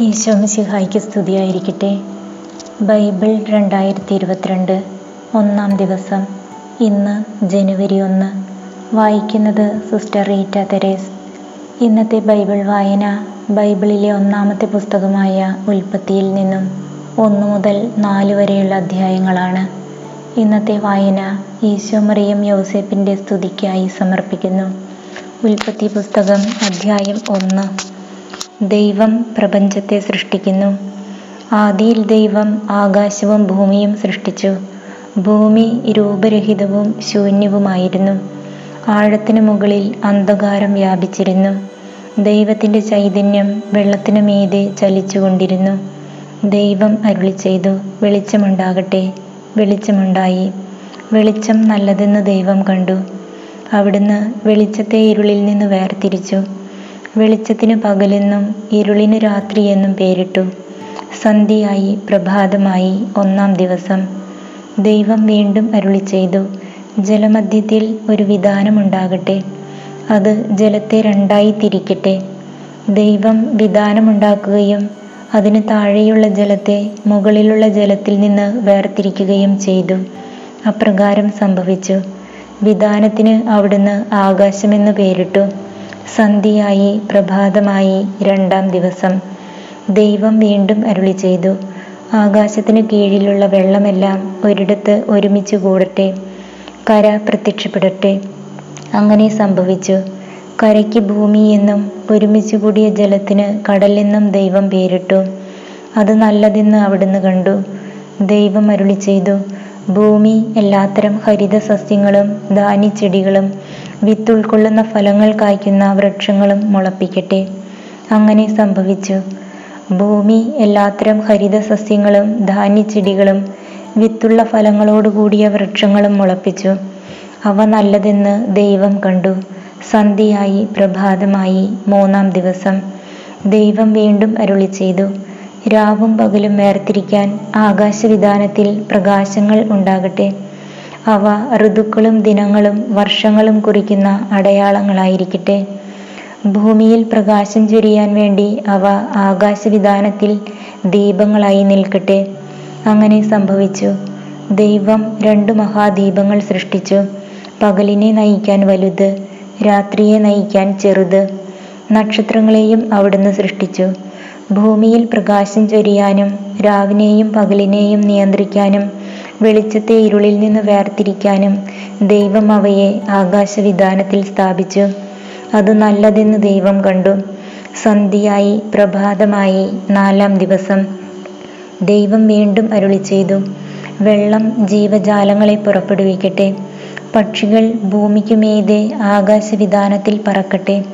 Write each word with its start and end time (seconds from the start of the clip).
ഈശോ 0.00 0.32
മിശിഹായ്ക്ക് 0.32 0.98
സ്തുതിയായിരിക്കട്ടെ. 0.98 2.00
ബൈബിൾ 2.80 3.44
രണ്ടായിരത്തി 3.48 4.14
ഇരുപത്തിരണ്ട് 4.14 4.82
ഒന്നാം 5.34 5.76
ദിവസം. 5.76 6.26
ഇന്ന് 6.80 7.44
ജനുവരി 7.44 8.00
ഒന്ന്. 8.00 8.28
വായിക്കുന്നത് 8.96 9.80
സിസ്റ്റർ 9.90 10.22
റീറ്റ 10.22 10.66
തെരേസ്. 10.72 11.08
ഇന്നത്തെ 11.84 12.18
ബൈബിൾ 12.18 12.62
വായന 12.62 13.26
ബൈബിളിലെ 13.50 14.12
ഒന്നാമത്തെ 14.12 14.66
പുസ്തകമായ 14.66 15.56
ഉൽപ്പത്തിയിൽ 15.68 16.34
നിന്നും 16.34 16.64
ഒന്ന് 17.18 17.46
മുതൽ 17.46 17.90
നാല് 17.98 18.34
വരെയുള്ള 18.34 18.74
അധ്യായങ്ങളാണ്. 18.74 19.68
ഇന്നത്തെ 20.40 20.78
വായന 20.78 21.42
ഈശോ 21.62 21.98
മറിയം 21.98 22.44
യോസേപ്പിന്റെ 22.44 23.14
സ്തുതിക്കായി 23.14 23.88
സമർപ്പിക്കുന്നു. 23.88 24.86
ഉൽപ്പത്തി 25.46 25.86
പുസ്തകം 25.86 26.40
അധ്യായം 26.66 27.16
ഒന്ന്. 27.30 27.95
ദൈവം 28.62 29.26
പ്രപഞ്ചത്തെ 29.38 30.00
സൃഷ്ടിക്കുന്നു. 30.00 30.78
ആദിയിൽ 31.52 32.06
ദൈവം 32.06 32.62
ആകാശവും 32.70 33.44
ഭൂമിയും 33.44 33.96
സൃഷ്ടിച്ചു. 33.96 34.56
ഭൂമി 35.18 35.92
രൂപരഹിതവും 35.98 37.00
ശൂന്യവുമായിരുന്നു. 37.00 38.20
ആഴത്തിനു 38.88 39.40
മുകളിൽ 39.40 39.94
അന്ധകാരം 40.04 40.74
വ്യാപിച്ചിരുന്നു. 40.74 41.68
ദൈവത്തിന്റെ 42.20 42.80
ചൈതന്യം 42.80 43.62
വെള്ളത്തിനു 43.72 44.20
മീതെ 44.20 44.72
ചലിച്ചുകൊണ്ടിരുന്നു. 44.80 45.74
ദൈവം 46.46 46.98
അരുളി 47.04 47.30
ചെയ്തു 47.30 47.78
വെളിച്ചമുണ്ടാകട്ടെ 48.02 49.12
വെളിച്ചമുണ്ടായി. 49.56 50.52
വെളിച്ചം 51.12 51.62
നല്ലതെന്ന് 51.62 52.26
ദൈവം 52.26 52.62
കണ്ടു. 52.62 53.02
അവിടുന്ന് 53.72 54.48
വെളിച്ചത്തെ 54.48 54.98
ഇരുളിൽ 54.98 55.44
നിന്ന് 55.44 55.66
വേർതിരിച്ചു. 55.66 56.65
വെളിച്ചത്തിന് 57.16 57.74
പകലെന്നും 57.76 58.42
ഇരുളിന് 58.72 59.24
രാത്രിയെന്നും 59.24 59.94
പേരിട്ടു. 59.94 60.42
സന്ധ്യയായി 61.22 61.98
പ്രഭാതമായി 62.08 63.04
ഒന്നാം 63.16 63.54
ദിവസം. 63.54 64.00
ദൈവം 64.78 65.26
വീണ്ടും 65.26 65.74
അരുളി 65.74 65.98
ചെയ്തു 65.98 66.40
ജലമധ്യത്തിൽ 66.98 67.98
ഒരു 68.10 68.22
വിധാനമുണ്ടാകട്ടെ. 68.22 69.36
അത് 70.10 70.32
ജലത്തെ 70.56 71.00
രണ്ടായി 71.00 71.50
തിരിക്കട്ടെ 71.52 72.14
ദൈവം 72.90 73.56
വിധാനമുണ്ടാക്കുകയും 73.56 74.82
അതിന് 75.34 75.62
താഴെയുള്ള 75.70 76.28
ജലത്തെ 76.28 76.78
മുകളിലുള്ള 77.06 77.68
ജലത്തിൽ 77.68 78.20
നിന്ന് 78.20 78.58
വേർതിരിക്കുകയും 78.58 79.58
ചെയ്തു. 79.58 79.96
അപ്രകാരം 80.66 81.30
സംഭവിച്ചു. 81.32 81.96
വിധാനത്തിന് 82.62 83.48
അവിടുന്ന് 83.48 84.14
ആകാശമെന്ന് 84.14 84.92
പേരിട്ടു. 84.92 85.44
സന്ധ്യയായി 86.14 87.00
പ്രഭാതമായി 87.10 87.96
രണ്ടാം 88.22 88.68
ദിവസം. 88.68 89.14
ദൈവം 89.90 90.38
വീണ്ടും 90.38 90.86
അരുളി 90.88 91.12
ചെയ്തു 91.12 91.52
ആകാശത്തിന് 92.14 92.82
കീഴിലുള്ള 92.92 93.46
വെള്ളമെല്ലാം 93.46 94.18
ഒരിടത്ത് 94.44 95.04
ഒരുമിച്ച് 95.08 95.56
കൂടട്ടെ 95.56 96.06
കര 96.90 97.16
പ്രത്യക്ഷപ്പെടട്ടെ. 97.28 98.12
അങ്ങനെ 98.94 99.28
സംഭവിച്ചു. 99.30 99.96
കരയ്ക്ക് 100.62 100.98
ഭൂമി 101.00 101.44
എന്നും 101.50 101.80
ഒരുമിച്ച് 102.10 102.56
കൂടിയ 102.56 102.88
ജലത്തിന് 102.90 103.46
കടൽ 103.68 104.00
എന്നും 104.00 104.30
ദൈവം 104.30 104.70
പേരിട്ടു. 104.70 105.20
അത് 105.96 106.14
നല്ലതെന്ന് 106.14 106.78
അവിടുന്ന് 106.78 107.18
കണ്ടു. 107.18 107.54
ദൈവം 108.24 108.70
അരുളി 108.70 108.96
ചെയ്തു 109.00 109.34
ഭൂമി 109.94 110.44
എല്ലാത്തരം 110.56 111.18
ഹരിത 111.24 111.58
സസ്യങ്ങളും 111.58 112.28
ധാന്യച്ചെടികളും 112.56 113.52
വിത്തുൾക്കൊള്ളുന്ന 114.04 114.82
ഫലങ്ങൾ 114.82 115.32
കായ്ക്കുന്ന 115.40 115.92
വൃക്ഷങ്ങളും 115.92 116.72
മുളപ്പിക്കട്ടെ. 116.72 117.38
അങ്ങനെ 118.10 118.56
സംഭവിച്ചു. 118.56 119.16
ഭൂമി 119.92 120.38
എല്ലാത്തരം 120.56 121.20
ഹരിത 121.20 121.60
സസ്യങ്ങളും 121.60 122.46
ധാന്യച്ചെടികളും 122.46 123.38
വിത്തുള്ള 123.96 124.44
ഫലങ്ങളോട് 124.44 125.08
കൂടിയ 125.08 125.48
വൃക്ഷങ്ങളും 125.48 126.18
മുളപ്പിച്ചു. 126.18 126.72
അവ 127.44 127.64
നല്ലതെന്ന് 127.64 128.54
ദൈവം 128.56 129.00
കണ്ടു. 129.06 129.34
സന്ധ്യയായി 129.92 130.68
പ്രഭാതമായി 130.76 131.68
മൂന്നാം 131.88 132.30
ദിവസം 132.30 132.76
ദൈവം 133.46 133.92
വീണ്ടും 133.92 134.38
അരുളി 134.42 134.66
ചെയ്തു 134.66 135.06
രാവും 135.72 136.18
പകലും 136.18 136.56
വേർതിരിക്കാൻ 136.56 137.28
ആകാശവിധാനത്തിൽ 137.56 138.82
പ്രകാശങ്ങൾ 138.90 139.64
ഉണ്ടാകട്ടെ. 139.70 140.26
അവ 141.06 141.24
ഋതുക്കളും 141.66 142.20
ദിനങ്ങളും 142.20 142.94
വർഷങ്ങളും 142.94 143.60
കുറിക്കുന്ന 143.60 144.28
അടയാളങ്ങളായിരിക്കട്ടെ. 144.32 145.56
ഭൂമിയിൽ 146.46 147.02
പ്രകാശം 147.02 147.68
ചൊരിയാൻ 147.68 148.14
വേണ്ടി 148.14 148.62
അവ 148.68 148.84
ആകാശവിധാനത്തിൽ 149.26 150.32
ദീപങ്ങളായി 150.86 151.62
നിൽക്കട്ടെ. 151.62 152.18
അങ്ങനെ 152.86 153.22
സംഭവിച്ചു. 153.22 153.90
ദൈവം 154.52 155.18
രണ്ട് 155.22 155.52
മഹാദീപങ്ങൾ 155.52 156.38
സൃഷ്ടിച്ചു. 156.40 156.98
പകലിനെ 157.62 158.12
നയിക്കാൻ 158.12 158.66
വലുത് 158.66 159.08
രാത്രിയെ 159.66 160.18
നയിക്കാൻ 160.18 160.78
ചെറുത്. 160.78 161.22
നക്ഷത്രങ്ങളെയും 161.92 162.94
അവിടുന്ന് 162.94 163.32
സൃഷ്ടിച്ചു. 163.32 163.86
ഭൂമിയിൽ 164.52 165.06
പ്രകാശം 165.12 165.68
ചൊരിയാനും 165.68 166.28
രാവിനെയും 166.66 167.32
പകലിനെയും 167.32 168.00
നിയന്ത്രിക്കാനും 168.00 168.84
വെളിച്ചത്തെ 169.42 169.94
ഇരുളിൽ 169.94 170.40
നിന്ന് 170.40 170.60
വേർതിരിക്കാനും 170.60 171.54
ദൈവം 172.02 172.52
അവയെ 172.52 173.00
ആകാശവിധാനത്തിൽ 173.08 174.24
സ്ഥാപിച്ചു. 174.24 174.84
അത് 175.54 175.72
നല്ലതെന്ന് 175.72 176.38
ദൈവം 176.38 176.84
കണ്ടു. 176.84 177.14
സന്ധ്യയായി 177.82 178.60
പ്രഭാതമായി 178.74 179.68
നാലാം 179.90 180.38
ദിവസം. 180.38 180.86
ദൈവം 181.82 182.26
വീണ്ടും 182.26 182.74
അരുളി 182.74 182.96
ചെയ്തു 183.02 183.38
വെള്ളം 184.00 184.66
ജീവജാലങ്ങളെ 184.66 185.54
പുറപ്പെടുവിക്കട്ടെ. 185.56 186.54
പക്ഷികൾ 187.14 187.72
ഭൂമിക്കുമീതെ 187.72 188.90
ആകാശവിധാനത്തിൽ 188.94 190.20
പറക്കട്ടെ. 190.26 190.84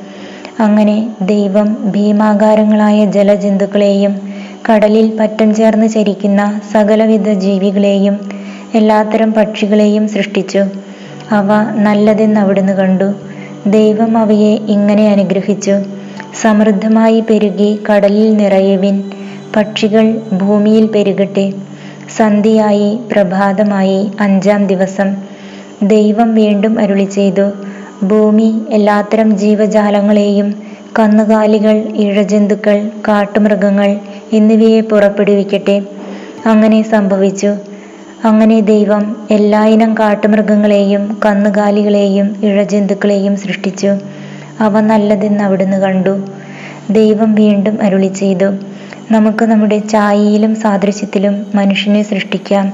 അങ്ങനെ 0.59 0.97
ദൈവം 1.21 1.91
ഭീമാകാരങ്ങളായ 1.95 3.05
ജലജന്തുക്കളെയും 3.05 4.13
കടലിൽ 4.69 5.17
പറ്റം 5.19 5.53
ചേർന്ന് 5.53 5.87
ചരിക്കുന്ന 5.89 6.41
സകലവിധ 6.73 7.29
ജീവികളെയും 7.45 8.15
എല്ലാത്തരം 8.75 9.33
പക്ഷികളെയും 9.33 10.07
സൃഷ്ടിച്ചു. 10.07 10.61
അവ 11.31 11.49
നല്ലതെന്ന് 11.77 12.39
അവിടുന്ന് 12.39 12.73
കണ്ടു. 12.73 13.09
ദൈവം 13.67 14.17
അവയെ 14.17 14.53
ഇങ്ങനെ 14.67 15.11
അനുഗ്രഹിച്ചു. 15.11 15.75
സമൃദ്ധമായി 16.41 17.19
പെരുകി 17.19 17.79
കടലിൽ 17.89 18.37
നിറയുവിൻ 18.37 18.95
പക്ഷികൾ 19.55 20.05
ഭൂമിയിൽ 20.33 20.87
പെരുകട്ടെ. 20.87 21.53
സന്ധ്യയായി 22.17 22.99
പ്രഭാതമായി 23.11 24.11
അഞ്ചാം 24.19 24.67
ദിവസം 24.67 25.09
ദൈവം 25.83 26.35
വീണ്ടും 26.35 26.79
അരുളി 26.79 27.05
ചെയ്തു 27.05 27.45
ഭൂമി 28.03 28.61
എല്ലാത്തരം 28.69 29.37
ജീവജാലങ്ങളെയും 29.37 30.47
കന്നുകാലികൾ 30.99 31.75
ഇഴജന്തുക്കൾ 31.95 32.77
കാട്ടുമൃഗങ്ങൾ 33.07 33.89
എന്നിവയെ 34.33 34.81
പുറപ്പെടുവിക്കട്ടെ. 34.81 35.77
അങ്ങനെ 36.45 36.81
സംഭവിച്ചു. 36.83 37.51
അങ്ങനെ 38.25 38.59
ദൈവം 38.71 39.03
എല്ലായിനം 39.31 39.93
കാട്ടുമൃഗങ്ങളെയും 39.93 41.17
കന്നുകാലികളെയും 41.25 42.35
ഇഴജന്തുക്കളെയും 42.43 43.37
സൃഷ്ടിച്ചു. 43.37 43.91
അവ 44.59 44.81
നല്ലതെന്ന് 44.81 45.43
അവിടുന്ന് 45.43 45.77
കണ്ടു. 45.77 46.13
ദൈവം 46.89 47.35
വീണ്ടും 47.35 47.81
അരുളി 47.81 48.07
ചെയ്തു 48.21 48.49
നമുക്ക് 49.11 49.45
നമ്മുടെ 49.45 49.77
ചായയിലും 49.93 50.55
സാദൃശ്യത്തിലും 50.55 51.45
മനുഷ്യനെ 51.55 52.03
സൃഷ്ടിക്കാം. 52.03 52.65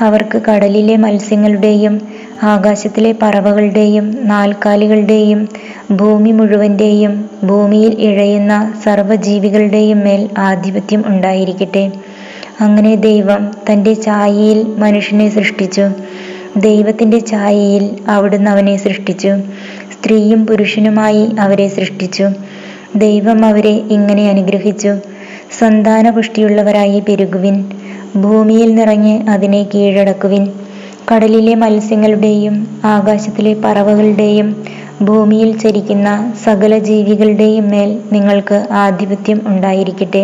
അവർക്ക് 0.00 0.42
കടലിലെ 0.48 0.96
മത്സ്യങ്ങളുടെയും 0.96 2.00
ആകാശത്തിലെ 2.42 3.14
പറവകളുടെയും 3.22 4.28
നാൽക്കാലികളുടെയും 4.28 5.48
ഭൂമി 5.90 6.30
മുഴുവന്റെയും 6.30 7.30
ഭൂമിയിൽ 7.44 8.00
ഇഴയുന്ന 8.00 8.74
സർവജീവികളുടെയും 8.84 10.00
മേൽ 10.00 10.28
ആധിപത്യം 10.38 11.04
ഉണ്ടായിരിക്കട്ടെ. 11.06 11.90
അങ്ങനെ 12.60 12.94
ദൈവം 12.94 13.50
തന്റെ 13.70 13.94
ഛായയിൽ 13.94 14.74
മനുഷ്യനെ 14.78 15.28
സൃഷ്ടിച്ചു. 15.28 15.88
ദൈവത്തിന്റെ 16.56 17.26
ഛായയിൽ 17.26 17.90
അവിടുന്ന് 18.08 18.50
അവനെ 18.50 18.76
സൃഷ്ടിച്ചു. 18.76 19.28
സ്ത്രീയും 19.92 20.46
പുരുഷനുമായി 20.46 21.30
അവരെ 21.38 21.68
സൃഷ്ടിച്ചു. 21.68 22.28
ദൈവം 22.96 23.44
അവരെ 23.44 23.82
ഇങ്ങനെ 23.90 24.30
അനുഗ്രഹിച്ചു. 24.30 24.88
സന്താനപുഷ്ടിയുള്ളവരായി 25.58 27.02
പെരുകുവിൻ. 27.08 27.56
ഭൂമിയിൽ 28.16 28.74
നിറഞ്ഞ് 28.74 29.28
അതിനെ 29.28 29.62
കീഴടക്കുവിൻ. 29.62 30.44
കടലിലെ 31.10 31.54
മത്സ്യങ്ങളുടെയും 31.54 32.54
ആകാശത്തിലെ 32.84 33.54
പറവകളുടെയും 33.64 34.48
ഭൂമിയിൽ 35.02 35.58
ചരിക്കുന്ന 35.58 36.08
സകല 36.44 36.78
ജീവികളുടെയും 36.78 37.68
മേൽ 37.70 37.98
നിങ്ങൾക്ക് 38.12 38.66
ആധിപത്യം 38.84 39.40
ഉണ്ടായിരിക്കട്ടെ. 39.46 40.22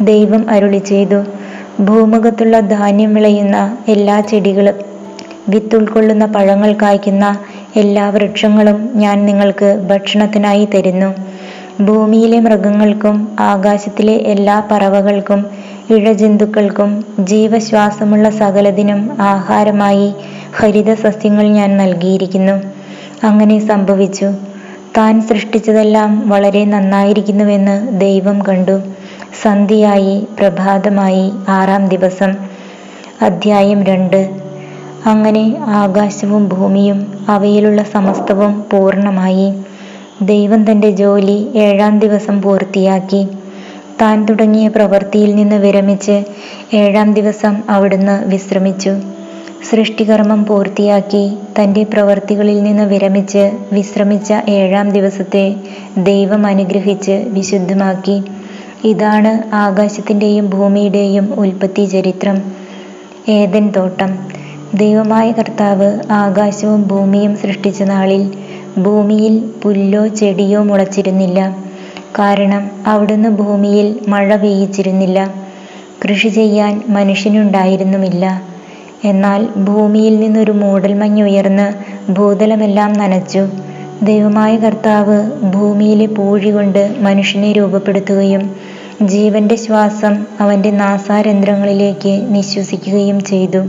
ദൈവം 0.00 0.50
അരുളി 0.50 0.78
ചെയ്തു. 0.90 1.20
ഭൂമുഖത്തുള്ള 1.80 2.60
ധാന്യം 2.74 3.14
വിളയുന്ന 3.14 3.56
എല്ലാ 3.88 4.20
ചെടികളും 4.20 4.76
വിത്തുൾക്കൊള്ളുന്ന 5.48 6.26
പഴങ്ങൾ 6.26 6.72
കായ്ക്കുന്ന 6.82 7.26
എല്ലാ 7.76 8.10
വൃക്ഷങ്ങളും 8.10 8.90
ഞാൻ 8.94 9.26
നിങ്ങൾക്ക് 9.26 9.68
ഭക്ഷണത്തിനായി 9.90 10.68
തരുന്നു. 10.74 11.10
ഭൂമിയിലെ 11.80 12.40
മൃഗങ്ങൾക്കും 12.40 13.16
ആകാശത്തിലെ 13.40 14.12
എല്ലാ 14.34 14.62
പറവകൾക്കും 14.70 15.40
ഇഴജന്തുക്കൾക്കും 15.90 17.04
ജീവശ്വാസമുള്ള 17.18 18.30
സകലതിനും 18.30 19.10
ആഹാരമായി 19.20 20.14
ഹരിത 20.56 20.94
സസ്യങ്ങൾ 20.94 21.48
ഞാൻ 21.48 21.76
നൽകിയിരിക്കുന്നു. 21.76 22.52
അങ്ങനെ 23.26 23.58
സംഭവിച്ചു. 23.58 24.24
താൻ 24.96 25.22
സൃഷ്ടിച്ചതെല്ലാം 25.22 26.28
വളരെ 26.28 26.64
നന്നായിരിക്കുന്നുവെന്ന് 26.64 28.00
ദൈവം 28.00 28.42
കണ്ടു. 28.42 28.80
സന്ധ്യയായി 29.42 30.26
പ്രഭാതമായി 30.38 31.32
ആറാം 31.48 31.88
ദിവസം 31.88 32.34
അധ്യായം 33.22 33.84
രണ്ട്. 33.84 34.30
അങ്ങനെ 35.06 35.56
ആകാശവും 35.58 36.48
ഭൂമിയും 36.48 37.26
അവയിലുള്ള 37.28 37.82
സമസ്തവും 37.82 38.64
പൂർണമായി. 38.72 39.54
ദൈവം 40.22 40.70
തന്റെ 40.70 40.90
ജോലി 40.90 41.48
ഏഴാം 41.54 41.98
ദിവസം 41.98 42.42
പൂർത്തിയാക്കി. 42.42 43.28
താൻ 44.00 44.26
തുടങ്ങിയ 44.26 44.68
പ്രവൃത്തിയിൽ 44.68 45.34
നിന്ന് 45.34 45.56
വിരമിച്ച് 45.56 46.16
ഏഴാം 46.74 47.14
ദിവസം 47.14 47.62
അവിടുന്ന് 47.70 48.24
വിശ്രമിച്ചു. 48.26 48.92
സൃഷ്ടികർമ്മം 49.70 50.44
പൂർത്തിയാക്കി 50.44 51.22
തന്റെ 51.58 51.82
പ്രവൃത്തികളിൽ 51.82 52.62
നിന്ന് 52.62 52.82
വിരമിച്ച് 52.82 53.50
വിശ്രമിച്ച 53.72 54.32
ഏഴാം 54.48 54.90
ദിവസത്തെ 54.90 55.44
ദൈവം 55.98 56.46
അനുഗ്രഹിച്ച് 56.46 57.24
വിശുദ്ധമാക്കി. 57.28 58.16
ഇതാണ് 58.84 59.54
ആകാശത്തിന്റെയും 59.54 60.50
ഭൂമിയുടെയും 60.50 61.34
ഉൽപ്പത്തി 61.34 61.84
ചരിത്രം. 61.84 62.36
ഏതൻ 63.28 63.72
തോട്ടം. 63.76 64.10
ദൈവമായ 64.74 65.32
കർത്താവ് 65.32 65.88
ആകാശവും 66.12 66.88
ഭൂമിയും 66.88 67.36
സൃഷ്ടിച്ച 67.36 67.82
നാളിൽ 67.82 68.22
ഭൂമിയിൽ 68.78 69.50
പുല്ലോ 69.62 70.06
ചെടിയോ 70.06 70.62
മുളച്ചിരുന്നില്ല. 70.62 71.40
കാരണം 72.18 72.70
അവിടുന്ന് 72.86 73.28
ഭൂമിയിൽ 73.28 74.00
മഴ 74.08 74.36
പെയ്യിച്ചിരുന്നില്ല 74.36 75.34
കൃഷി 76.04 76.28
ചെയ്യാൻ 76.28 76.82
മനുഷ്യനുണ്ടായിരുന്നുമില്ല. 76.88 78.42
എന്നാൽ 79.04 79.48
ഭൂമിയിൽ 79.56 80.20
നിന്നൊരു 80.20 80.52
മൂടൽമഞ്ഞ് 80.52 81.22
ഉയർന്ന് 81.22 81.66
ഭൂതലമെല്ലാം 82.12 82.92
നനച്ചു. 82.92 83.42
ദൈവമായ 84.02 84.56
കർത്താവ് 84.56 85.30
ഭൂമിയിലെ 85.54 86.06
പൂഴി 86.06 86.50
കൊണ്ട് 86.50 86.96
മനുഷ്യനെ 86.98 87.52
രൂപപ്പെടുത്തുകയും 87.52 88.56
ജീവന്റെ 89.02 89.56
ശ്വാസം 89.56 90.26
അവന്റെ 90.40 90.70
നാസാരന്ധ്രങ്ങളിലേക്ക് 90.70 92.26
നിശ്വസിക്കുകയും 92.34 93.24
ചെയ്തു. 93.24 93.62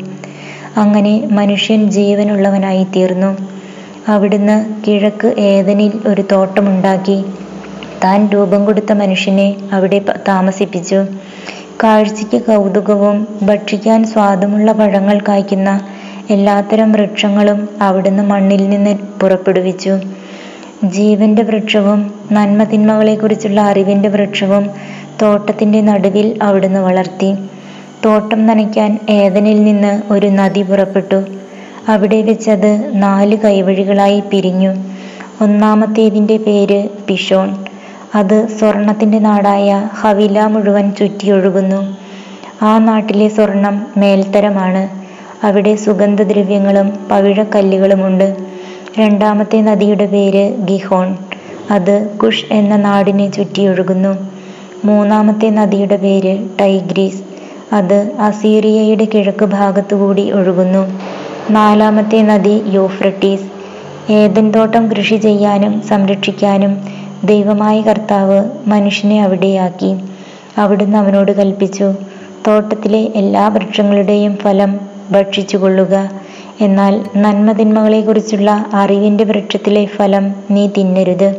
അങ്ങനെ 0.77 1.27
മനുഷ്യൻ 1.31 1.91
ജീവനുള്ളവനായി 1.91 2.83
തീർന്നു 2.83 3.31
അവിടുന്ന് 4.07 4.57
കിഴക്ക് 4.87 5.27
ഏതനിൽ 5.39 5.91
ഒരു 6.07 6.23
തോട്ടമുണ്ടാക്കി. 6.31 7.23
താൻ 8.03 8.27
രൂപം 8.27 8.65
കൊടുത്ത 8.65 8.91
മനുഷ്യനെ 8.93 9.55
അവിടെ 9.71 10.01
താമസിപ്പിച്ചു. 10.27 10.99
കാഴ്ചയ്ക്ക് 11.83 12.45
കൗതുകവും 12.45 13.27
ഭക്ഷിക്കാൻ 13.41 14.03
സ്വാദുമുള്ള 14.03 14.71
പഴങ്ങൾ 14.71 15.19
കായ്ക്കുന്ന 15.27 15.69
എല്ലാത്തരം 16.29 16.91
വൃക്ഷങ്ങളും 16.91 17.69
അവിടുന്ന് 17.81 18.23
മണ്ണിൽ 18.23 18.69
നിന്ന് 18.69 18.93
പുറപ്പെടുവിച്ചു. 19.19 19.93
ജീവന്റെ 20.83 21.43
വൃക്ഷവും 21.43 21.99
നന്മ 22.31 22.63
തിന്മകളെക്കുറിച്ചുള്ള 22.63 23.61
അറിവിന്റെ 23.61 24.09
വൃക്ഷവും 24.09 24.65
തോട്ടത്തിന്റെ 25.21 25.81
നടുവിൽ 25.81 26.39
അവിടുന്ന് 26.41 26.79
വളർത്തി. 26.79 27.29
തോട്ടം 28.05 28.47
നനയ്ക്കാൻ 28.47 28.99
ഏതനിൽ 29.09 29.63
നിന്ന് 29.63 30.13
ഒരു 30.13 30.27
നദി 30.27 30.61
പുറപ്പെട്ടു. 30.61 31.19
അവിടെ 31.87 32.21
വെച്ചത് 32.21 32.71
നാല് 33.03 33.37
കൈവഴികളായി 33.37 34.23
പിരിഞ്ഞു. 34.31 34.71
ഒന്നാമത്തേതിന്റെ 35.41 36.37
പേര് 36.37 36.89
പിഷോൺ 37.07 37.49
അത് 38.15 38.47
സ്വർണത്തിന്റെ 38.47 39.19
നാടായ 39.19 39.89
ഹവില 39.93 40.45
മുഴുവൻ 40.45 40.91
ചുറ്റിയൊഴുകുന്നു. 40.91 41.97
ആ 42.61 42.77
നാട്ടിലെ 42.77 43.27
സ്വർണം 43.27 43.87
മേൽത്തരമാണ്. 43.97 44.89
അവിടെ 45.45 45.75
സുഗന്ധദ്രവ്യങ്ങളും 45.75 47.07
പവിഴക്കല്ലുകളുമുണ്ട്. 47.11 48.35
രണ്ടാമത്തെ 48.99 49.61
നദിയുടെ 49.61 50.05
പേര് 50.05 50.57
ഗിഹോൺ. 50.57 51.17
അത് 51.71 52.09
കുഷ് 52.23 52.45
എന്ന 52.51 52.75
നാടിനെ 52.75 53.31
ചുറ്റിയൊഴുകുന്നു. 53.31 54.17
മൂന്നാമത്തെ 54.85 55.49
നദിയുടെ 55.49 55.95
പേര് 55.95 56.47
ടൈഗ്രീസ്. 56.59 57.23
അത് 57.73 58.11
അസീറിയയുടെ 58.19 59.05
കിഴക്ക് 59.05 59.45
ഭാഗത്തുകൂടി 59.45 60.31
ഒഴുകുന്നു. 60.31 60.99
നാലാമത്തെ 61.51 62.21
നദി 62.21 62.61
യൂഫ്രട്ടീസ്. 62.65 63.47
ഏദൻ 64.11 64.51
തോട്ടം 64.51 64.91
കൃഷി 64.91 65.15
ചെയ്യാനും 65.15 65.81
സംരക്ഷിക്കാനും 65.81 66.97
ദൈവമായ 67.23 67.81
കർത്താവ് 67.81 68.43
മനുഷ്യനെ 68.67 69.23
അവിടെയാക്കി. 69.23 69.95
അവിടുന്ന് 70.57 70.97
അവനോട് 70.97 71.31
കൽപ്പിച്ചു 71.31 71.93
തോട്ടത്തിലെ 72.47 73.07
എല്ലാ 73.15 73.47
വൃക്ഷങ്ങളുടെയും 73.47 74.37
ഫലം 74.37 74.79
ഭക്ഷിച്ചുകൊള്ളുക. 75.11 76.09
എന്നാൽ 76.61 77.05
നന്മതിന്മകളെക്കുറിച്ചുള്ള 77.17 78.65
അറിവിന്റെ 78.73 79.23
വൃക്ഷത്തിലെ 79.23 79.85
ഫലം 79.85 80.35
നീ 80.51 80.67
തിന്നരുത്. 80.67 81.35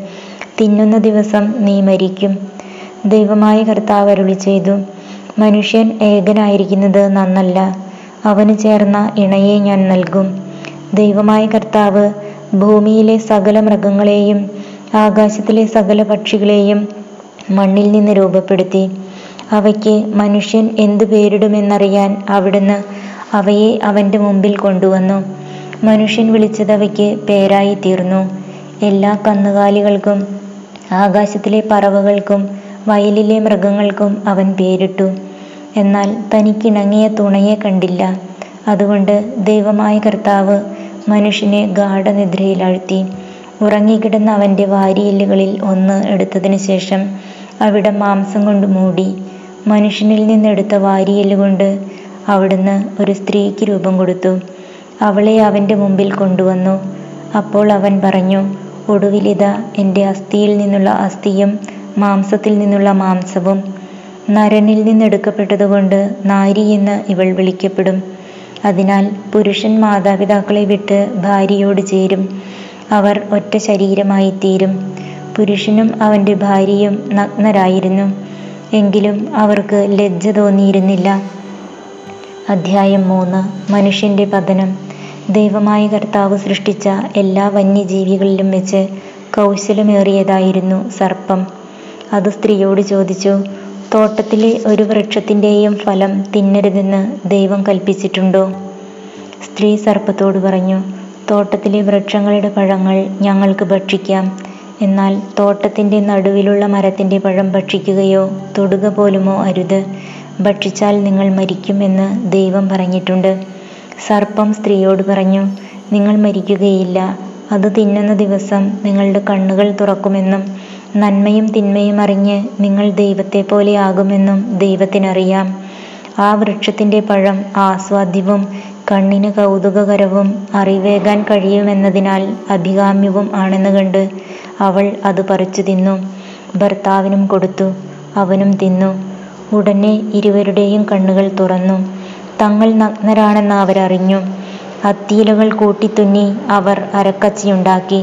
തിന്നുന്ന 0.60 0.96
ദിവസം 0.96 1.54
നീ 1.58 1.81
മരിക്കും. 1.81 2.38
ദൈവമായ 3.06 3.62
കർത്താവ് 3.62 4.10
അരുളി 4.10 4.32
ചെയ്തു 4.32 4.78
മനുഷ്യൻ 5.38 5.98
ഏകനായിരിക്കുന്നത് 6.02 7.08
നന്നല്ല. 7.16 7.58
അവന് 8.24 8.58
ചേർന്ന 8.58 9.12
ഇണയെ 9.16 9.58
ഞാൻ 9.58 9.88
നൽകും. 9.88 10.42
ദൈവമായ 10.94 11.46
കർത്താവ് 11.46 12.10
ഭൂമിയിലെ 12.54 13.19
സകല 13.19 13.60
മൃഗങ്ങളെയും 13.60 14.50
ആകാശത്തിലെ 14.94 15.67
സകല 15.67 16.02
പക്ഷികളെയും 16.02 16.88
മണ്ണിൽ 17.50 17.93
നിന്ന് 17.93 18.12
രൂപപ്പെടുത്തി. 18.12 18.90
അവയ്ക്ക് 19.52 20.06
മനുഷ്യൻ 20.14 20.70
എന്തു 20.79 21.05
പേരിടുമെന്നറിയാൻ 21.05 22.23
അവിടുന്ന് 22.31 22.82
അവയെ 23.37 23.79
അവന്റെ 23.82 24.19
മുമ്പിൽ 24.19 24.56
കൊണ്ടുവന്നു. 24.56 25.25
മനുഷ്യൻ 25.85 26.32
വിളിച്ചത് 26.32 26.73
അവയ്ക്ക് 26.73 27.19
പേരായി 27.26 27.75
തീർന്നു. 27.75 28.31
എല്ലാ 28.85 29.19
കന്നുകാലികൾക്കും 29.26 30.26
ആകാശത്തിലെ 30.93 31.62
പറവകൾക്കും 31.70 32.49
വയലിലെ 32.88 33.38
മൃഗങ്ങൾക്കും 33.38 34.23
അവൻ 34.26 34.52
പേരിട്ടു. 34.52 35.12
എന്നാൽ 35.76 36.17
തനിക്കിണങ്ങിയ 36.34 37.08
തുണയെ 37.08 37.55
കണ്ടില്ല. 37.55 38.20
അതുകൊണ്ട് 38.69 39.34
ദൈവമായ 39.37 39.99
കർത്താവ് 39.99 40.61
മനുഷ്യനെ 41.08 41.67
ഗാഠനിദ്രയിലാഴ്ത്തി. 41.67 43.05
ഉറങ്ങിക്കിടന്ന 43.62 44.31
അവന്റെ 44.31 44.64
വാരിയെല്ലുകളിൽ 44.64 45.62
ഒന്ന് 45.62 46.08
എടുത്തതിന് 46.08 46.56
ശേഷം 46.56 47.00
അവിടെ 47.60 47.91
മാംസം 47.91 48.46
കൊണ്ട് 48.46 48.67
മൂടി 48.67 49.22
മനുഷ്യനിൽ 49.67 50.27
നിന്നെടുത്ത 50.27 50.74
വാരിയെല്ലുകൊണ്ട് 50.74 51.79
അവിടുന്ന് 52.29 53.03
ഒരു 53.03 53.12
സ്ത്രീക്ക് 53.12 53.65
രൂപം 53.65 53.98
കൊടുത്തു. 53.98 54.38
അവളെ 55.03 55.38
അവന്റെ 55.38 55.74
മുമ്പിൽ 55.74 56.12
കൊണ്ടുവന്നു. 56.12 56.81
അപ്പോൾ 57.36 57.72
അവൻ 57.72 58.00
പറഞ്ഞു 58.05 58.56
ഒടുവിലിത 58.88 59.44
എന്റെ 59.79 60.05
അസ്ഥിയിൽ 60.05 60.58
നിന്നുള്ള 60.58 60.91
അസ്ഥിയും 60.91 61.58
മാംസത്തിൽ 61.98 62.58
നിന്നുള്ള 62.58 62.93
മാംസവും. 62.93 63.58
നരനിൽ 64.31 64.82
നിന്നെടുക്കപ്പെട്ടതുകൊണ്ട് 64.82 66.15
നാരി 66.24 66.60
എന്ന് 66.60 67.10
ഇവൾ 67.10 67.32
വിളിക്കപ്പെടും. 67.32 68.03
അതിനാൽ 68.65 69.10
പുരുഷൻ 69.32 69.81
മാതാപിതാക്കളെ 69.81 70.65
വിട്ട് 70.65 71.10
ഭാര്യയോട് 71.24 71.81
ചേരും. 71.81 72.37
അവർ 72.90 73.26
ഒറ്റ 73.32 73.56
ശരീരമായി 73.56 74.30
തീരും 74.30 74.92
പുരുഷനും 75.36 76.02
അവന്റെ 76.02 76.34
ഭാര്യയും 76.34 77.10
നഗ്നരായിരുന്നു. 77.12 78.28
എങ്കിലും 78.76 79.36
അവർക്ക് 79.36 79.86
ലജ്ജ 79.90 80.28
തോന്നിയിരുന്നില്ല. 80.28 81.22
അധ്യായം 82.48 83.08
മൂന്ന്. 83.08 83.72
മനുഷ്യന്റെ 83.72 84.24
പതനം. 84.24 84.78
ദൈവമായ 85.30 85.86
കർത്താവ് 85.86 86.38
സൃഷ്ടിച്ച 86.38 86.88
എല്ലാ 87.16 87.48
വന്യജീവികളിലും 87.48 88.50
വെച്ച് 88.50 88.88
കൗശലമേറിയതായിരുന്നു 89.36 90.90
സർപ്പം. 90.90 91.46
അത് 92.12 92.30
സ്ത്രീയോട് 92.30 92.80
ചോദിച്ചു 92.80 93.42
തോട്ടത്തിലെ 93.94 94.60
ഒരു 94.66 94.82
വൃക്ഷത്തിന്റെയും 94.82 95.76
ഫലം 95.76 96.22
തിന്നരുതെന്ന് 96.22 97.28
ദൈവം 97.30 97.66
കൽപ്പിച്ചിട്ടുണ്ടോ? 97.66 98.52
സ്ത്രീ 99.44 99.76
സർപ്പത്തോട് 99.76 100.38
പറഞ്ഞു 100.38 100.82
തോട്ടത്തിലെ 101.31 101.81
വൃക്ഷങ്ങളുടെ 101.81 102.49
പഴങ്ങൾ 102.49 102.97
ഞങ്ങൾക്ക് 103.20 103.65
ഭക്ഷിക്കാം. 103.65 104.25
എന്നാൽ 104.82 105.13
തോട്ടത്തിന്റെ 105.39 106.01
നടുവിലുള്ള 106.01 106.67
മരത്തിന്റെ 106.67 107.19
പഴം 107.19 107.53
ഭക്ഷിക്കുകയോ 107.53 108.23
തൊടുക 108.58 108.89
പോലുമോ 108.89 109.43
അരുത്. 109.43 109.81
ഭക്ഷിച്ചാൽ 110.41 111.05
നിങ്ങൾ 111.05 111.29
മരിക്കുമെന്ന് 111.35 112.32
ദൈവം 112.32 112.69
പറഞ്ഞിട്ടുണ്ട്. 112.69 113.32
സർപ്പം 114.06 114.53
സ്ത്രീയോട് 114.55 115.03
പറഞ്ഞു 115.08 115.43
നിങ്ങൾ 115.93 116.17
മരിക്കുകയില്ല. 116.17 116.99
അത് 117.53 117.73
തിന്നുന്ന 117.77 118.15
ദിവസം 118.15 118.79
നിങ്ങളുടെ 118.85 119.20
കണ്ണുകൾ 119.31 119.75
തുറക്കുമെന്നും 119.81 120.43
നന്മയും 120.97 121.53
തിന്മയും 121.53 122.01
അറിഞ്ഞ് 122.01 122.37
നിങ്ങൾ 122.61 122.91
ദൈവത്തെ 122.93 123.43
പോലെ 123.43 123.77
ആകുമെന്നും 123.79 124.58
ദൈവത്തിനറിയാം. 124.58 125.47
ആ 126.19 126.35
വൃക്ഷത്തിന്റെ 126.35 127.01
പഴം 127.01 127.37
ആസ്വാദ്യവും 127.56 128.43
കണ്ണിന് 128.90 129.32
കൗതുകകരവും 129.32 130.46
അറിവേകാൻ 130.54 131.22
കഴിയുമെന്നതിനാൽ 131.30 132.22
അഭികാമ്യവും 132.50 133.30
ആണെന്ന് 133.34 133.70
കണ്ട് 133.70 134.08
അവൾ 134.60 134.96
അത് 135.04 135.26
പറിച്ചു 135.28 135.62
തിന്നു. 135.62 135.94
ഭർത്താവിനും 136.56 137.26
കൊടുത്തു. 137.26 137.66
അവനും 138.16 138.56
തിന്നു. 138.56 138.90
ഉടനെ 139.54 139.92
ഇരുവരുടെയും 140.14 140.86
കണ്ണുകൾ 140.92 141.30
തുറന്നു. 141.40 141.76
തങ്ങൾ 142.40 142.72
നഗ്നരാണെന്ന് 142.74 143.54
അവരറിഞ്ഞു. 143.54 144.20
അത്തിയിലകൾ 144.84 145.52
കൂട്ടിത്തുന്നി 145.52 146.26
അവർ 146.48 146.82
അരക്കച്ചിയുണ്ടാക്കി. 146.94 148.00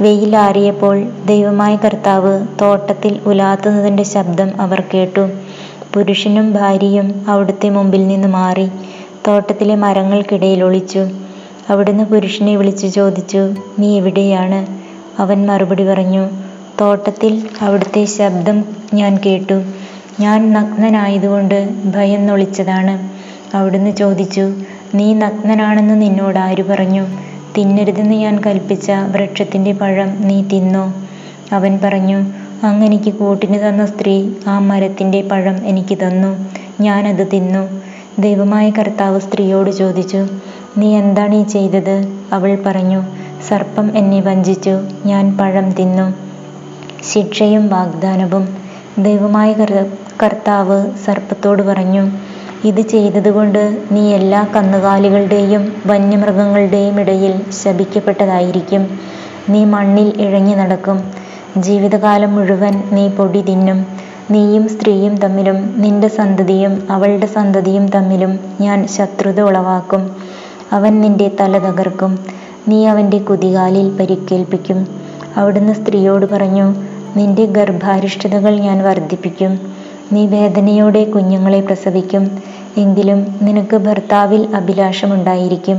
വെയിലാറിയപ്പോൾ 0.00 0.96
ദൈവമായ 1.24 1.76
കർത്താവ് 1.76 2.46
തോട്ടത്തിൽ 2.60 3.20
ഉലാത്തുന്നതിന്റെ 3.26 4.02
ശബ്ദം 4.02 4.60
അവർ 4.60 4.82
കേട്ടു. 4.94 5.24
പുരുഷനും 5.94 6.52
ഭാര്യയും 6.52 7.24
അവിടുത്തെ 7.28 7.68
മുമ്പിൽ 7.68 8.06
നിന്ന് 8.06 8.28
മാറി. 8.28 8.66
തോട്ടത്തിലെ 9.28 9.74
മരങ്ങൾക്കിടയിൽ 9.74 10.64
ഒളിച്ചു. 10.64 11.02
അവിടുന്ന് 11.68 12.04
പുരുഷനെ 12.04 12.56
വിളിച്ചു 12.56 12.86
ചോദിച്ചു 12.86 13.42
നീ 13.78 13.96
എവിടെയാണ്? 13.98 14.60
അവൻ 15.20 15.46
മറുപടി 15.46 15.84
പറഞ്ഞു 15.84 16.24
തോട്ടത്തിൽ 16.80 17.32
അവിടുത്തെ 17.60 18.04
ശബ്ദം 18.04 18.58
ഞാൻ 18.94 19.18
കേട്ടു. 19.26 19.58
ഞാൻ 20.20 20.52
നഗ്നനായതുകൊണ്ട് 20.52 21.58
ഭയം 21.96 22.26
നൊളിച്ചതാണ്. 22.26 22.94
അവിടുന്ന് 23.56 23.90
ചോദിച്ചു 23.96 24.44
നീ 24.94 25.14
നഗ്നനാണെന്ന് 25.14 26.02
നിന്നോട് 26.02 26.38
ആര് 26.38 26.64
പറഞ്ഞു? 26.68 27.04
തിന്നരുതെന്ന് 27.56 28.14
ഞാൻ 28.14 28.40
കൽപ്പിച്ച 28.46 28.90
വൃക്ഷത്തിന്റെ 28.90 29.72
പഴം 29.72 30.28
നീ 30.28 30.42
തിന്നോ? 30.42 30.84
അവൻ 31.52 31.78
പറഞ്ഞു 31.84 32.18
അങ്ങനെ 32.66 32.96
കൂട്ടിന് 33.10 33.68
തന്ന 33.68 33.86
സ്ത്രീ 33.86 34.14
ആ 34.46 34.58
മരത്തിന്റെ 34.58 35.22
പഴം 35.22 35.66
എനിക്ക് 35.66 35.98
തന്നു. 35.98 36.30
ഞാനത് 36.82 37.28
തിന്നു. 37.32 37.62
ദൈവമായ 38.18 38.70
കർത്താവ് 38.70 39.20
സ്ത്രീയോട് 39.20 39.70
ചോദിച്ചു 39.70 40.20
നീ 40.78 40.96
എന്താണ് 40.96 41.34
ഈ 41.34 41.42
ചെയ്തത്? 41.44 41.96
അവൾ 42.32 42.58
പറഞ്ഞു 42.66 43.00
സർപ്പം 43.48 43.86
എന്നെ 43.96 44.20
വഞ്ചിച്ചു 44.20 44.72
ഞാൻ 45.06 45.24
പഴം 45.38 45.66
തിന്നു 45.70 46.06
ശിക്ഷയും 47.10 47.68
വാഗ്ദാനവും. 47.68 48.44
ദൈവമായ 48.98 49.50
കർത്താവ് 50.22 50.78
സർപ്പത്തോട് 51.04 51.62
പറഞ്ഞു 51.62 52.02
ഇത് 52.64 52.80
ചെയ്തതുകൊണ്ട് 52.92 53.62
നീ 53.92 54.02
എല്ലാ 54.14 54.46
കന്നുകാലികളുടെയും 54.56 55.62
വന്യമൃഗങ്ങളുടെയും 55.86 57.00
ഇടയിൽ 57.00 57.34
ശപിക്കപ്പെട്ടതായിരിക്കും. 57.60 58.84
നീ 59.48 59.64
മണ്ണിൽ 59.74 60.08
ഇഴഞ്ഞു 60.20 60.56
നടക്കും. 60.56 60.98
ജീവിതകാലം 61.58 62.34
മുഴുവൻ 62.36 62.82
നീ 62.92 63.08
പൊടി 63.08 63.42
തിന്നും. 63.42 63.78
നീയും 64.30 64.68
സ്ത്രീയും 64.68 65.18
തമ്മിലും 65.18 65.80
നിന്റെ 65.80 66.08
സന്തതിയും 66.08 66.86
അവളുടെ 66.90 67.26
സന്തതിയും 67.26 67.88
തമ്മിലും 67.88 68.32
ഞാൻ 68.60 68.86
ശത്രുത 68.86 69.40
ഉളവാക്കും. 69.40 70.02
അവൻ 70.72 71.00
നിന്റെ 71.00 71.30
തല 71.40 71.58
തകർക്കും. 71.58 72.18
നീ 72.68 72.86
അവന്റെ 72.86 73.18
കുതികാലിൽ 73.18 73.96
പരിക്കേൽപ്പിക്കും. 73.96 74.78
അവിടുന്ന് 75.36 75.72
സ്ത്രീയോട് 75.72 76.26
പറഞ്ഞു 76.26 76.66
നിന്റെ 77.16 77.46
ഗർഭാരിഷ്ടതകൾ 77.46 78.60
ഞാൻ 78.60 78.84
വർദ്ധിപ്പിക്കും. 78.84 79.52
നീ 80.12 80.26
വേദനയോടെ 80.26 81.04
കുഞ്ഞുങ്ങളെ 81.04 81.60
പ്രസവിക്കും. 81.60 82.24
എങ്കിലും 82.76 83.38
നിനക്ക് 83.42 83.76
ഭർത്താവിൽ 83.76 84.48
അഭിലാഷമുണ്ടായിരിക്കും. 84.54 85.78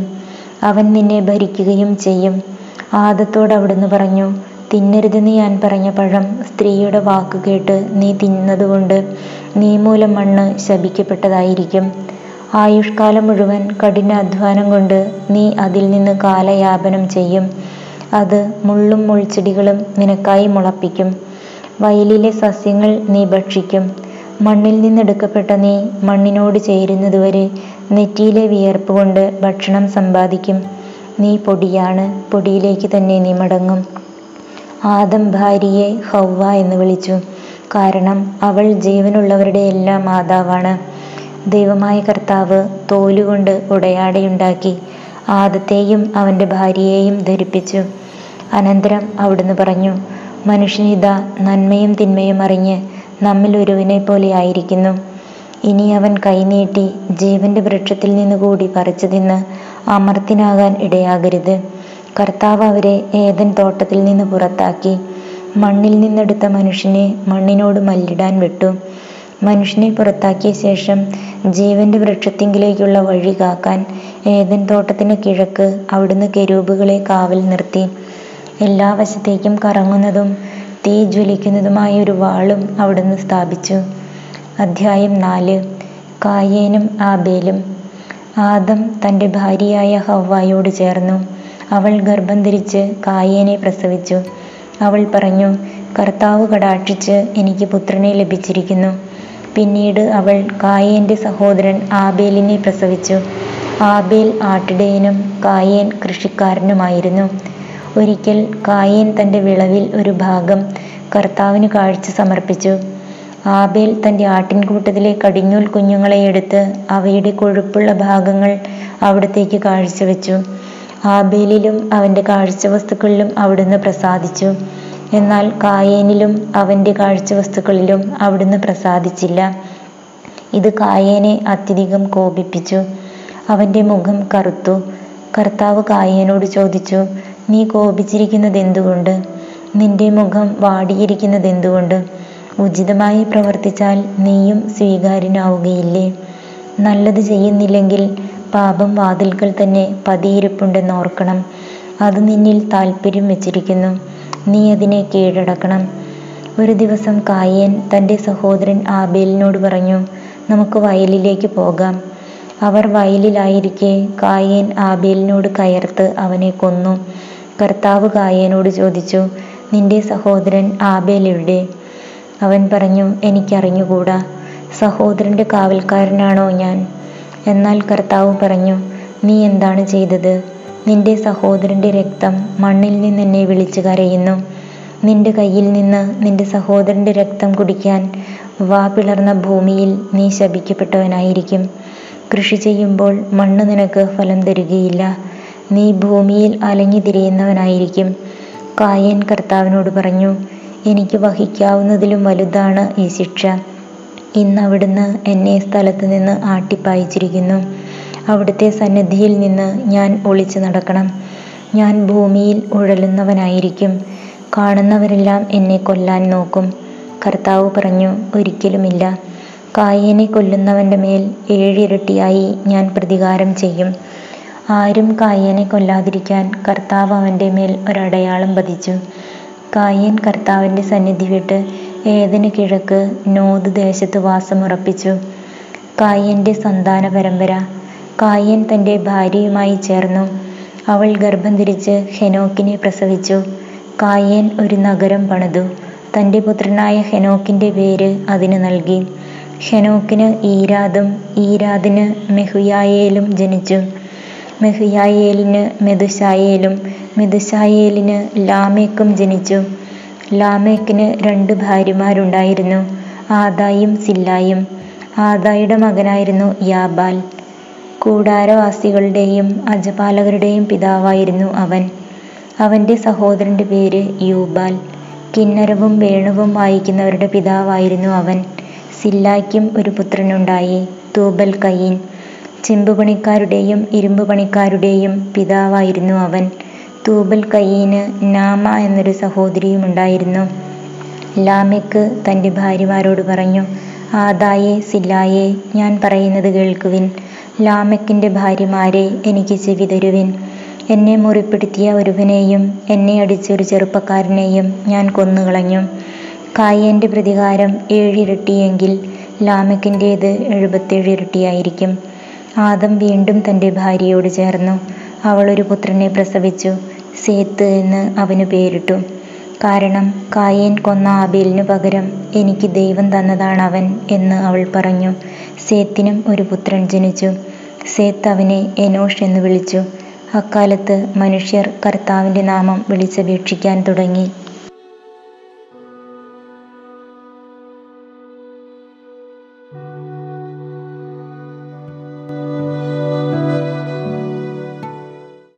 അവൻ 0.63 0.93
നിന്നെ 0.93 1.19
ഭരിക്കുകയും 1.19 1.97
ചെയ്യും. 1.97 2.35
ആദത്തോട് 2.93 3.53
അവിടുന്ന് 3.53 3.87
പറഞ്ഞു 3.87 4.27
തിന്നരുതെന്ന് 4.73 5.31
ഞാൻ 5.31 5.59
പറഞ്ഞ 5.63 5.89
പഴം 5.89 6.43
സ്ത്രീയുടെ 6.47 6.99
വാക്ക് 6.99 7.37
കേട്ട് 7.47 7.87
നീ 7.91 8.13
തിന്നതുകൊണ്ട് 8.13 9.15
നീ 9.57 9.77
മൂലം 9.77 10.13
മണ്ണ് 10.13 10.59
ശപിക്കപ്പെട്ടതായിരിക്കും. 10.59 11.91
ആയുഷ്കാലം 12.55 13.27
മുഴുവൻ 13.27 13.67
കഠിന 13.83 14.13
അധ്വാനം 14.13 14.69
കൊണ്ട് 14.69 15.11
നീ 15.31 15.51
അതിൽ 15.59 15.91
നിന്ന് 15.91 16.11
കാലയാപനം 16.23 17.09
ചെയ്യും. 17.09 17.49
അത് 18.13 18.51
മുള്ളും 18.65 19.07
മുൾച്ചെടികളും 19.07 19.85
നിനക്കായി 19.99 20.47
മുളപ്പിക്കും. 20.47 21.15
വയലിലെ 21.81 22.31
സസ്യങ്ങൾ 22.31 23.01
നീ 23.09 23.25
ഭക്ഷിക്കും. 23.25 23.91
മണ്ണിൽ 24.41 24.81
നിന്നെടുക്കപ്പെട്ട 24.81 25.51
നീ 25.51 25.83
മണ്ണിനോട് 26.03 26.59
ചേരുന്നതുവരെ 26.59 27.49
നെറ്റിയിലെ 27.91 28.47
വിയർപ്പ് 28.47 28.93
കൊണ്ട് 28.93 29.41
ഭക്ഷണം 29.41 29.87
സമ്പാദിക്കും. 29.87 30.63
നീ 31.19 31.37
പൊടിയാണ് 31.37 32.31
പൊടിയിലേക്ക് 32.31 32.89
തന്നെ 32.97 33.19
നീ 33.19 33.33
മടങ്ങും. 33.33 33.98
ആദം 34.85 35.31
ഭാര്യയെ 35.31 35.95
ഹൗവ 36.09 36.51
എന്ന് 36.51 36.75
വിളിച്ചു. 36.75 37.19
കാരണം 37.75 38.39
അവൾ 38.43 38.71
ജീവനുള്ളവരുടെ 38.71 39.59
എല്ലാം 39.59 40.05
മാതാവാണ്. 40.05 40.79
ദൈവമായ 41.49 41.99
കർത്താവ് 41.99 42.69
തോലുകൊണ്ട് 42.91 43.67
ഉടയാടയുണ്ടാക്കി 43.71 44.77
ആദത്തെയും 45.29 46.11
അവന്റെ 46.15 46.45
ഭാര്യയെയും 46.45 47.23
ധരിപ്പിച്ചു. 47.23 47.83
അനന്തരം 48.53 49.13
അവിടുന്ന് 49.19 49.53
പറഞ്ഞു 49.59 49.93
മനുഷ്യനിത 50.45 51.07
നന്മയും 51.41 51.93
തിന്മയും 51.93 52.43
അറിഞ്ഞ് 52.43 52.81
നമ്മിൽ 53.23 53.57
ഒരുവിനെ 53.57 53.99
പോലെ 53.99 54.33
ആയിരിക്കുന്നു. 54.33 54.99
ഇനി 55.63 55.89
അവൻ 55.89 56.17
കൈനീട്ടി 56.25 56.91
ജീവന്റെ 57.11 57.61
വൃക്ഷത്തിൽ 57.61 58.15
നിന്ന് 58.15 58.35
കൂടി 58.35 58.67
പറിച്ചു 58.75 59.07
തിന്ന് 59.07 59.43
അമർത്തിനാകാൻ 59.89 60.75
ഇടയാകരുത്. 60.79 61.78
കർത്താവ് 62.19 62.63
അവരെ 62.63 63.01
ഏതൻ 63.15 63.53
തോട്ടത്തിൽ 63.59 64.03
നിന്ന് 64.03 64.23
പുറത്താക്കി. 64.23 64.93
മണ്ണിൽ 65.57 65.99
നിന്നെടുത്ത 65.99 66.45
മനുഷ്യനെ 66.45 67.15
മണ്ണിനോട് 67.27 67.79
മല്ലിടാൻ 67.79 68.39
വിട്ടു. 68.39 68.69
മനുഷ്യനെ 69.43 69.89
പുറത്താക്കിയ 69.89 70.51
ശേഷം 70.53 70.99
ജീവന്റെ 71.51 71.97
വൃക്ഷത്തിങ്കിലേക്കുള്ള 71.97 72.99
വഴി 72.99 73.35
കാക്കാൻ 73.39 73.85
ഏതൻ 74.27 74.65
തോട്ടത്തിന് 74.65 75.15
കിഴക്ക് 75.25 75.85
അവിടുന്ന് 75.91 76.31
കെരൂബുകളെ 76.37 77.03
കാവൽ 77.09 77.49
നിർത്തി. 77.49 77.83
എല്ലാ 78.61 78.93
വശത്തേക്കും 78.93 79.59
കറങ്ങുന്നതും 79.65 80.29
തീ 80.87 81.03
ജ്വലിക്കുന്നതുമായ 81.05 82.01
ഒരു 82.01 82.11
വാളും 82.11 82.81
അവിടുന്ന് 82.81 83.15
സ്ഥാപിച്ചു. 83.17 83.77
അധ്യായം 84.59 85.19
നാല്. 85.19 85.57
കായേനും 86.25 86.97
ആബേലും. 87.01 87.57
ആദം 88.37 88.79
തന്റെ 89.05 89.27
ഭാര്യയായ 89.27 89.97
ഹവ്വായോട് 90.07 90.69
ചേർന്നു. 90.69 91.17
അവൾ 91.71 91.99
ഗർഭം 91.99 92.43
ധരിച്ച് 92.43 92.91
കായേനെ 93.07 93.55
പ്രസവിച്ചു. 93.55 94.17
അവൾ 94.81 95.07
പറഞ്ഞു 95.15 95.49
കർത്താവ് 95.99 96.47
കടാക്ഷിച്ച് 96.47 97.25
എനിക്ക് 97.37 97.65
പുത്രനെ 97.65 98.13
ലഭിച്ചിരിക്കുന്നു. 98.13 98.91
പിന്നീട് 99.55 99.99
അവൾ 100.19 100.47
കായേന്റെ 100.63 101.15
സഹോദരൻ 101.15 101.81
ആബേലിനെ 101.93 102.55
പ്രസവിച്ചു. 102.55 103.17
ആബേൽ 103.83 104.39
ആട്ടിടയനും 104.43 105.41
കായേൻ 105.45 105.89
കൃഷിക്കാരനുമായിരുന്നു. 106.05 107.25
ഒരിക്കൽ 107.99 108.47
കായേൻ 108.67 109.21
തന്റെ 109.21 109.39
വിളവിൽ 109.39 109.95
ഒരു 109.95 110.09
ഭാഗം 110.09 110.59
കർത്താവിന് 111.15 111.67
കാഴ്ച 111.75 112.09
സമർപ്പിച്ചു. 112.09 112.73
ആബേൽ 113.45 114.01
തന്റെ 114.07 114.25
ആട്ടിൻകൂട്ടത്തിലെ 114.25 115.15
കടിഞ്ഞൂൽ 115.25 115.67
കുഞ്ഞുങ്ങളെ 115.67 116.17
എടുത്ത് 116.17 116.61
അവയുടെ 116.89 117.31
കൊഴുപ്പുള്ള 117.31 117.93
ഭാഗങ്ങൾ 117.93 118.51
അവിടത്തേക്ക് 119.01 119.61
കാഴ്ചവെച്ചു. 119.65 120.35
ആബേലിലും 121.05 121.93
അവന്റെ 121.93 122.21
കാഴ്ചവസ്തുക്കളിലും 122.21 123.39
അവിടുന്ന് 123.39 123.77
പ്രസാദിച്ചു. 123.77 124.53
എന്നാൽ 125.13 125.51
കായേനിലും 125.63 126.51
അവന്റെ 126.55 126.91
കാഴ്ചവസ്തുക്കളിലും 126.91 128.13
അവിടുന്ന് 128.21 128.57
പ്രസാദിച്ചില്ല. 128.57 129.55
ഇത് 130.53 130.73
കായേനെ 130.73 131.39
അത്യധികം 131.47 132.03
കോപിപ്പിച്ചു. 132.03 132.83
അവന്റെ 133.49 133.81
മുഖം 133.81 134.27
കറുത്തു. 134.33 134.81
കർത്താവ് 135.37 135.83
കായേനോട് 135.89 136.45
ചോദിച്ചു 136.45 136.95
നീ 137.49 137.63
കോപിച്ചിരിക്കുന്നത് 137.63 138.57
എന്തുകൊണ്ട്? 138.57 139.23
നിന്റെ 139.75 140.09
മുഖം 140.09 140.55
വാടിയിരിക്കുന്നത് 140.59 141.47
എന്തുകൊണ്ട്? 141.47 142.03
ഉചിതമായി 142.59 143.23
പ്രവർത്തിച്ചാൽ 143.23 144.03
നീയും 144.19 144.69
സ്വീകാര്യനാവുകയില്ലേ? 144.69 146.13
നല്ലത് 146.79 147.19
ചെയ്യുന്നില്ലെങ്കിൽ 147.19 148.17
പാപം 148.53 148.95
വാതിൽകൾ 148.95 149.53
തന്നെ 149.63 149.95
പതിയിരിപ്പുണ്ടെന്ന് 150.07 150.93
ഓർക്കണം. 150.93 151.45
അത് 152.01 152.27
നിന്നിൽ 152.27 152.69
താല്പര്യം 152.69 153.27
വെച്ചിരിക്കുന്നു. 153.27 153.99
നീ 154.47 154.71
അതിനെ 154.71 155.01
കീഴടക്കണം. 155.01 155.87
ഒരു 156.59 156.71
ദിവസം 156.71 157.21
കായേൻ 157.29 157.89
തന്റെ 157.97 158.15
സഹോദരൻ 158.15 158.83
ആബേലിനോട് 158.89 159.57
പറഞ്ഞു 159.57 159.97
നമുക്ക് 160.49 160.77
വയലിലേക്ക് 160.79 161.47
പോകാം. 161.47 162.01
അവർ 162.61 162.87
വയലിലായിരിക്കെ 162.87 164.07
കായേൻ 164.23 164.73
ആബേലിനോട് 164.79 165.47
കയർത്ത് 165.59 166.13
അവനെ 166.17 166.49
കൊന്നു. 166.49 167.05
കർത്താവ് 167.61 168.09
കായേനോട് 168.15 168.69
ചോദിച്ചു 168.69 169.27
നിന്റെ 169.73 170.01
സഹോദരൻ 170.01 170.77
ആബേൽ 170.81 171.27
എവിടെ? 171.27 171.67
അവൻ 172.41 172.69
പറഞ്ഞു 172.73 173.15
എനിക്കറിഞ്ഞുകൂടാ. 173.23 174.23
സഹോദരന്റെ 174.79 175.45
കാവൽക്കാരനാണോ 175.53 176.51
ഞാൻ? 176.51 176.77
എന്നാൽ 177.47 177.81
കർത്താവ് 177.81 178.35
പറഞ്ഞു 178.41 178.79
നീ 179.23 179.45
എന്താണ് 179.45 179.87
ചെയ്തത്? 179.87 180.43
നിന്റെ 180.87 181.15
സഹോദരന്റെ 181.15 181.91
രക്തം 181.91 182.49
മണ്ണിൽ 182.59 183.01
നിന്ന് 183.01 183.21
എന്നെ 183.21 183.45
വിളിച്ചു 183.45 183.81
കരയുന്നു. 183.81 184.43
നിന്റെ 185.05 185.31
കയ്യിൽ 185.31 185.73
നിന്ന് 185.73 186.25
നിന്റെ 186.25 186.43
സഹോദരന്റെ 186.43 187.11
രക്തം 187.11 187.53
കുടിക്കാൻ 187.53 188.11
വാ 188.61 188.87
പിളർന്ന 188.87 189.33
ഭൂമിയിൽ 189.33 189.99
നീ 190.13 190.29
ശപിക്കപ്പെട്ടവനായിരിക്കും. 190.29 191.69
കൃഷി 192.33 192.55
ചെയ്യുമ്പോൾ 192.55 193.25
മണ്ണ് 193.33 193.69
നിനക്ക് 193.69 194.09
ഫലം 194.17 194.41
തരികയില്ല. 194.41 195.17
നീ 195.71 195.91
ഭൂമിയിൽ 195.91 196.59
അലഞ്ഞു 196.63 196.99
തിരിയുന്നവനായിരിക്കും. 196.99 198.15
കായൻ 198.81 199.23
കർത്താവിനോട് 199.23 199.89
പറഞ്ഞു 199.89 200.35
എനിക്ക് 200.85 201.17
വഹിക്കാവുന്നതിലും 201.17 202.23
വലുതാണ് 202.23 203.01
ഈ 203.01 203.07
ശിക്ഷ. 203.07 203.45
ഇന്ന് 204.35 204.61
അവിടുന്ന് 204.61 205.29
എന്നെ 205.29 205.59
സ്ഥലത്ത് 205.59 206.11
നിന്ന് 206.11 206.45
ആട്ടിപ്പായിച്ചിരിക്കുന്നു. 206.45 207.75
അവിടുത്തെ 208.31 208.69
സന്നിധിയിൽ 208.69 209.39
നിന്ന് 209.39 209.87
ഞാൻ 209.87 210.23
ഒളിച്ചു 210.27 210.59
നടക്കണം. 210.59 211.21
ഞാൻ 211.75 212.07
ഭൂമിയിൽ 212.07 212.63
ഉഴലുന്നവനായിരിക്കും. 212.73 214.01
കാണുന്നവരെല്ലാം 214.57 215.45
എന്നെ 215.51 215.77
കൊല്ലാൻ 215.77 216.29
നോക്കും. 216.29 216.73
കർത്താവ് 217.27 217.69
പറഞ്ഞു 217.77 218.17
ഒരിക്കലുമില്ല. 218.35 219.17
കായേനെ 219.77 220.25
കൊല്ലുന്നവന്റെ 220.25 220.97
മേൽ 220.97 221.29
ഏഴിരട്ടിയായി 221.49 222.55
ഞാൻ 222.67 222.89
പ്രതികാരം 222.97 223.55
ചെയ്യും. 223.55 223.95
ആരും 224.69 225.17
കായനെ 225.21 225.63
കൊല്ലാതിരിക്കാൻ 225.63 226.51
കർത്താവ് 226.69 227.13
അവന്റെ 227.13 227.49
മേൽ 227.49 227.79
ഒരടയാളം 227.89 228.55
പതിച്ചു. 228.55 228.91
കായൻ 229.75 230.15
കർത്താവിന്റെ 230.27 230.81
സന്നിധി 230.81 231.25
വിട്ട് 231.25 231.65
ഏതിന് 232.07 232.49
കിഴക്ക് 232.57 233.11
നോദ് 233.27 233.75
ദേശത്ത് 233.75 234.17
വാസമുറപ്പിച്ചു? 234.17 235.09
കായന്റെ 236.01 236.53
സന്താന 236.53 237.07
പരമ്പര. 237.07 237.67
കായൻ 238.21 238.65
തന്റെ 238.73 238.97
ഭാര്യയുമായി 238.97 239.75
ചേർന്നു. 239.75 240.29
അവൾ 240.87 241.17
ഗർഭം 241.17 241.55
ധരിച്ച് 241.55 242.05
ഹെനോക്കിനെ 242.17 242.75
പ്രസവിച്ചു. 242.75 243.43
കായൻ 244.01 244.49
ഒരു 244.59 244.75
നഗരം 244.75 245.27
പണിതു. 245.27 245.69
തന്റെ 246.17 246.39
പുത്രനായ 246.39 247.01
ഹെനോക്കിന്റെ 247.01 247.69
പേര് 247.69 248.19
അതിന് 248.29 248.63
നൽകി. 248.65 249.07
ഹെനോക്കിന് 249.69 250.45
ഈരാദും 250.45 251.15
ഈരാദിന് 251.37 252.31
മെഹുയായേലും 252.31 253.37
ജനിച്ചു. 253.37 253.79
മെഹുയായേലിന് 254.61 255.83
മെതുശായേലും 255.83 256.81
മെതുശായേലിന് 257.17 258.47
ലാമേക്കും 258.49 259.17
ജനിച്ചു. 259.17 259.63
ലാമേക്കിന് 260.33 261.25
രണ്ട് 261.25 261.53
ഭാര്യമാരുണ്ടായിരുന്നു 261.53 262.79
ആദായും 263.31 263.97
സില്ലായും. 263.97 264.67
ആദായുടെ 265.17 265.75
മകനായിരുന്നു 265.75 266.55
യാബാൽ. 266.63 267.15
കൂടാരവാസികളുടെയും 267.99 269.69
അജപാലകരുടെയും 269.69 270.67
പിതാവായിരുന്നു 270.67 271.53
അവൻ. 271.53 271.89
അവന്റെ 272.59 272.95
സഹോദരന്റെ 272.95 273.63
പേര് 273.63 274.21
യൂബാൽ. 274.21 274.79
കിന്നരവും 275.37 275.99
വേണുവും 275.99 276.53
വായിക്കുന്നവരുടെ 276.53 277.27
പിതാവായിരുന്നു 277.27 278.09
അവൻ. 278.09 278.43
സില്ലായ്ക്കും 279.01 279.71
ഒരു 279.77 279.89
പുത്രനുണ്ടായി 279.89 280.87
തൂബൽ 281.17 281.59
കയ്യൻ 281.65 281.99
ചെമ്പുപണിക്കാരുടെയും 282.63 283.87
ഇരുമ്പ് 283.91 284.23
പണിക്കാരുടെയും 284.27 285.33
പിതാവായിരുന്നു 285.37 286.13
അവൻ. 286.13 286.49
തൂബൽ 287.07 287.43
കയ്യീന് 287.53 287.99
നാമ 288.35 288.77
എന്നൊരു 288.77 289.11
സഹോദരിയും 289.11 289.85
ഉണ്ടായിരുന്നു. 289.85 290.41
ലാമെക്ക് 291.39 292.01
തന്റെ 292.25 292.49
ഭാര്യമാരോട് 292.49 293.21
പറഞ്ഞു 293.21 293.63
ആദായെ 294.15 294.79
സില്ലായെ 294.79 295.45
ഞാൻ 295.75 295.99
പറയുന്നത് 296.03 296.53
കേൾക്കുവിൻ. 296.53 297.05
ലാമെക്കിന്റെ 297.61 298.27
ഭാര്യമാരെ 298.29 299.11
എനിക്ക് 299.25 299.55
ചെവി 299.55 299.85
തരുവിൻ. 299.85 300.29
എന്നെ 300.89 301.15
മുറിപ്പെടുത്തിയ 301.15 301.91
ഒരുവനെയും 301.91 302.63
എന്നെ 302.89 303.21
അടിച്ച 303.21 303.51
ഒരു 303.51 303.63
ചെറുപ്പക്കാരനെയും 303.63 304.73
ഞാൻ 304.87 305.09
കൊന്നുകളഞ്ഞു. 305.09 305.81
കായന്റെ 306.59 307.07
പ്രതികാരം 307.07 307.71
ഏഴിരട്ടിയെങ്കിൽ 307.91 308.93
ലാമക്കിന്റേത് 309.43 310.29
എഴുപത്തേഴ് 310.53 311.09
ഇരട്ടിയായിരിക്കും. 311.09 311.91
ആദം 312.57 312.97
വീണ്ടും 312.97 313.43
തന്റെ 313.49 313.69
ഭാര്യയോട് 313.71 314.27
ചേർന്നു. 314.29 314.75
അവൾ 315.23 315.51
ഒരു 315.51 315.61
പുത്രനെ 315.61 316.07
പ്രസവിച്ചു. 316.07 316.71
സേത്ത് 317.25 317.63
എന്ന് 317.63 318.19
അവന് 318.19 318.43
പേരിട്ടു. 318.45 318.93
കാരണം 319.63 320.05
കായേൻ 320.35 320.79
കൊന്ന 320.79 321.07
ആബേലിനു 321.07 321.63
പകരം 321.63 322.05
എനിക്ക് 322.35 322.67
ദൈവം 322.71 323.19
തന്നതാണ് 323.19 323.61
അവൻ 323.61 323.85
എന്ന് 324.11 324.35
അവൾ 324.35 324.67
പറഞ്ഞു. 324.75 325.11
സേത്തിനും 325.67 326.23
ഒരു 326.27 326.41
പുത്രൻ 326.41 326.87
ജനിച്ചു. 326.87 327.29
സേത്ത് 327.95 328.27
അവനെ 328.27 328.59
എനോഷ് 328.77 329.23
എന്ന് 329.23 329.39
വിളിച്ചു. 329.39 329.81
അക്കാലത്ത് 330.33 331.13
മനുഷ്യർ 331.17 331.69
കർത്താവിന്റെ 331.85 332.41
നാമം 332.41 332.85
വിളിച്ചപേക്ഷിക്കാൻ 332.89 333.83
തുടങ്ങി. 333.87 334.25